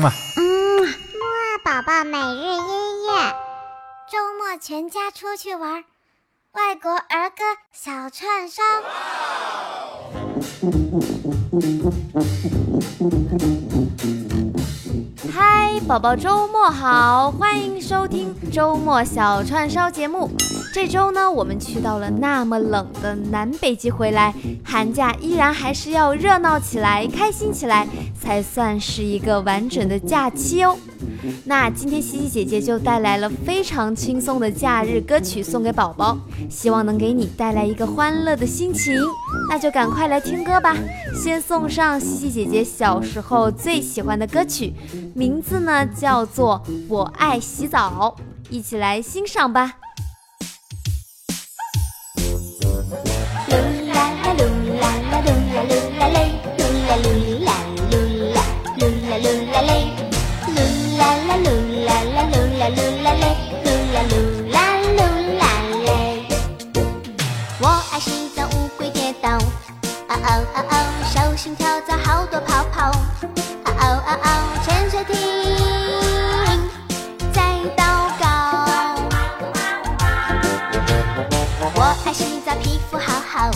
[0.00, 0.10] 嘛。
[0.36, 0.42] 嗯，
[0.82, 0.90] 木
[1.26, 3.34] 二宝宝每日音乐，
[4.10, 5.84] 周末全家出去玩，
[6.52, 8.62] 外国儿歌小串烧。
[15.32, 20.30] 嗨，宝宝周末好，欢迎收听周末小串烧节目。
[20.72, 24.32] 这周呢，我们去到了那么冷的南北极回来，
[24.64, 27.88] 寒假依然还是要热闹起来，开心起来，
[28.18, 30.76] 才算是一个完整的假期哦。
[31.44, 36.16] 那今天西西姐姐就带来了非常轻松的假日歌曲送给宝宝，
[36.48, 38.94] 希望能给你带来一个欢乐的心情。
[39.48, 40.76] 那就赶快来听歌吧，
[41.20, 44.72] 先送上西西姐姐小时候最喜欢的歌曲，
[45.14, 48.14] 名字呢叫做《我爱洗澡》，
[48.48, 49.74] 一起来欣赏吧。
[56.96, 57.52] 噜啦
[57.90, 57.92] 噜
[58.34, 58.36] 啦
[58.78, 59.70] 噜啦噜啦嘞，
[60.48, 60.58] 噜
[60.98, 61.46] 啦啦噜
[61.86, 63.24] 啦啦噜啦噜啦嘞，
[63.64, 64.12] 噜啦噜
[64.50, 64.56] 啦
[64.96, 65.00] 噜
[65.38, 65.42] 啦
[65.84, 65.88] 嘞。
[67.60, 69.40] 我爱洗澡，乌龟跌倒，哦
[70.08, 70.74] 哦哦哦，
[71.12, 74.26] 小心跳蚤好多泡泡，哦哦哦哦，
[74.64, 75.14] 潜水艇
[77.32, 77.38] 在
[77.76, 77.80] 祷
[78.20, 78.24] 告。
[81.74, 83.50] 我爱洗澡，皮肤好好。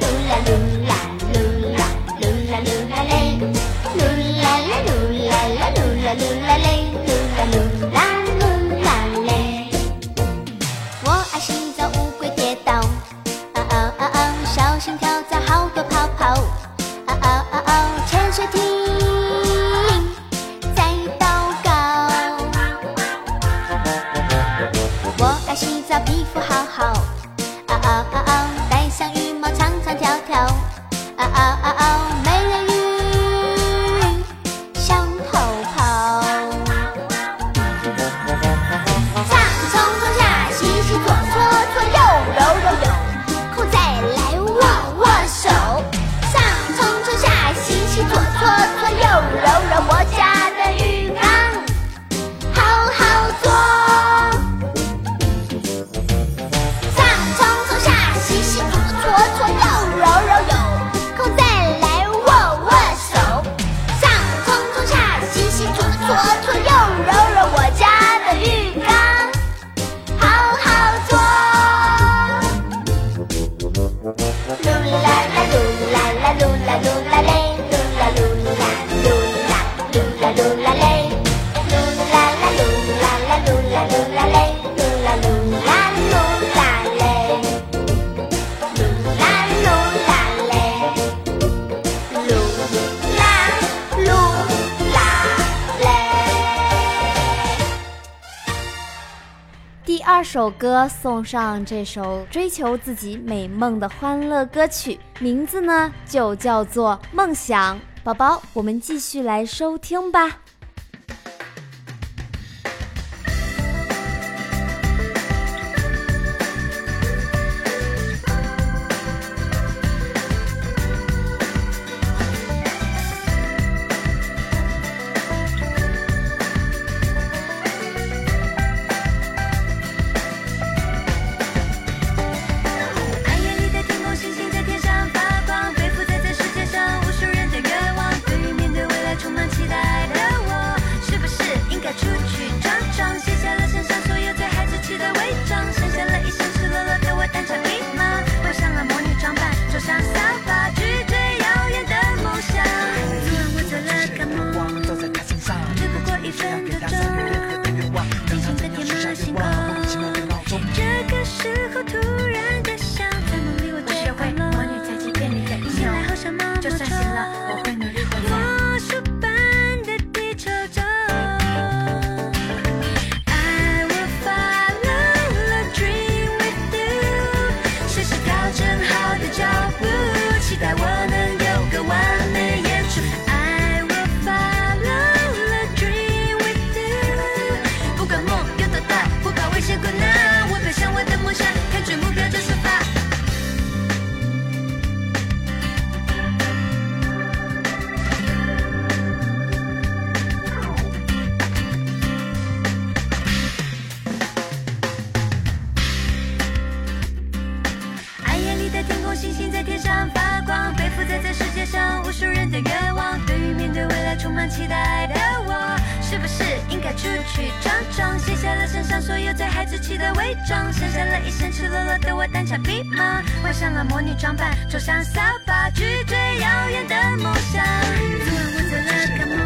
[0.00, 0.50] 噜啦噜
[0.86, 0.92] 啦
[1.32, 1.36] 噜
[1.76, 1.80] 啦
[2.20, 6.24] 噜啦噜啦噜啦啦噜啦噜啦噜啦噜
[6.84, 7.56] 啦噜
[7.92, 7.98] 啦
[8.40, 9.30] 噜啦
[11.04, 12.80] 我爱洗澡乌龟跌倒
[14.44, 16.34] 小心跳蚤好多泡泡
[18.06, 18.60] 潜水艇
[20.74, 20.84] 在
[25.18, 27.07] 我爱洗澡皮肤好好。
[31.38, 32.17] 啊啊啊。
[100.18, 107.76] 二首歌送上这首追求自己美梦的欢乐歌曲，名字呢就叫做《梦想》。
[108.02, 110.38] 宝宝，我们继续来收听吧。
[209.88, 213.18] 闪发光，背负在这世界上无数人的愿望。
[213.24, 215.14] 对于面对未来充满期待的
[215.46, 218.18] 我，是不是应该出去闯闯？
[218.18, 227.64] 卸下了身上所有在孩子气的伪装，剩下了一身赤裸裸的我单枪匹马，换上了魔女装扮，坐上扫把去追遥远的梦想。
[227.64, 229.36] 昨晚我在那干嘛？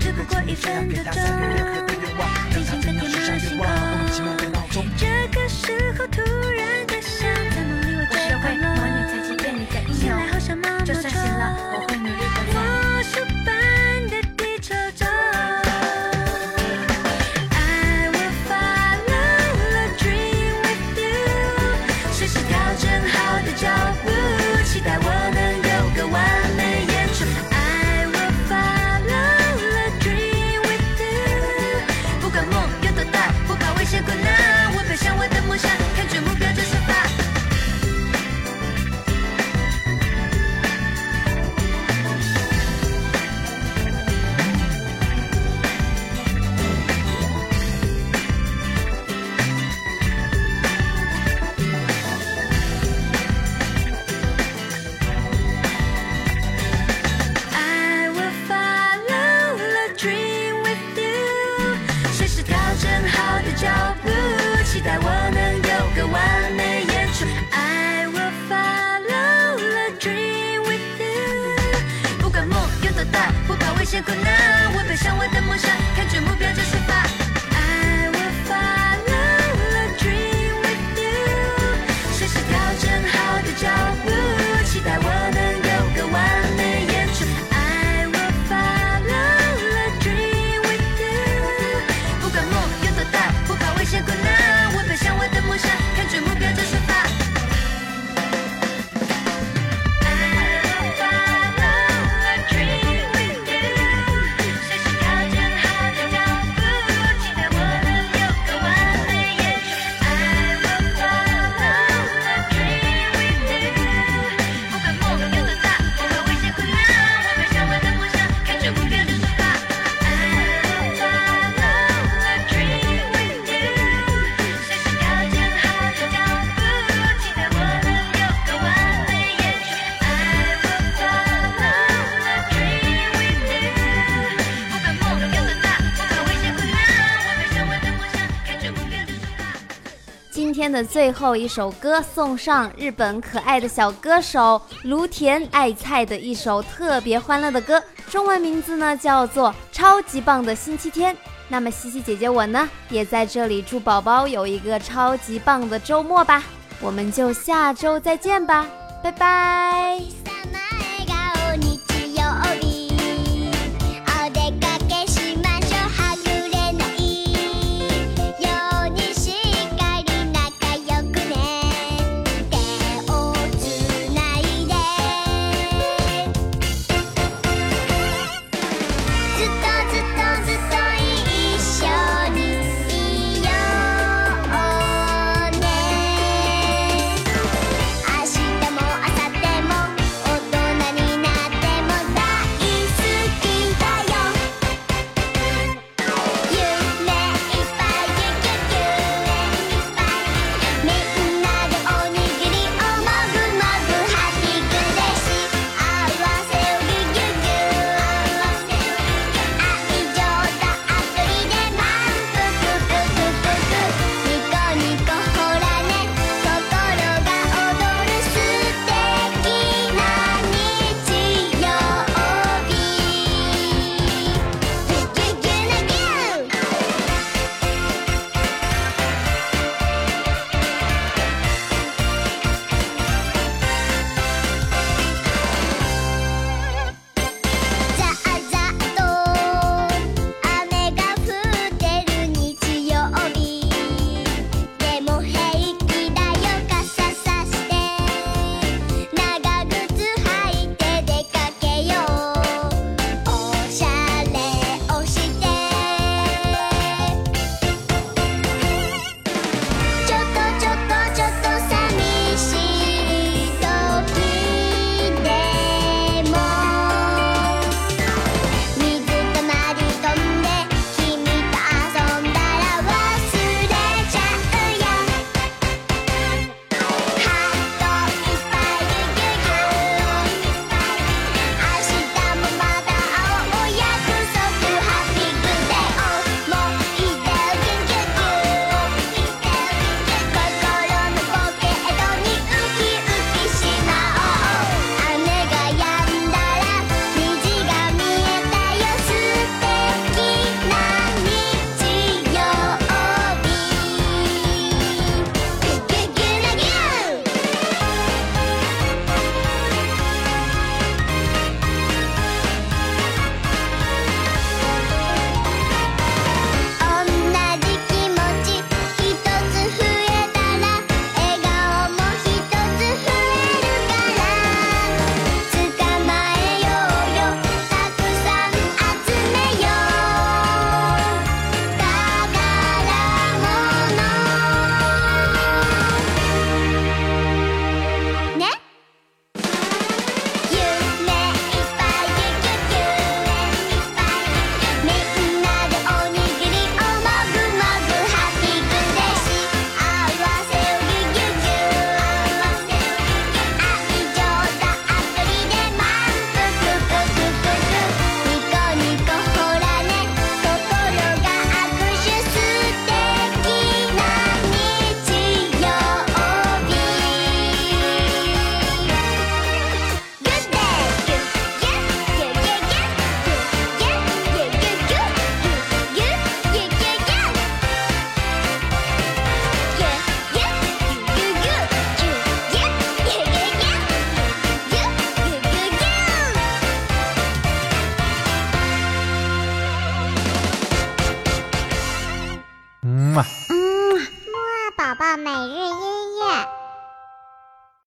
[0.00, 1.91] 只不过一分的钟。
[73.92, 76.24] 不怕危险困难，我背上我的梦想，看准
[140.72, 147.80] 的最后一首歌送上日本可爱的小歌手芦田爱菜的一首特别欢乐的歌，
[148.10, 151.14] 中文名字呢叫做《超级棒的星期天》。
[151.48, 156.42] 那么西西姐姐我呢也在这里祝宝宝有一个超级棒的周末吧，
[156.80, 158.66] 我们就下周再见吧，
[159.04, 160.00] 拜拜。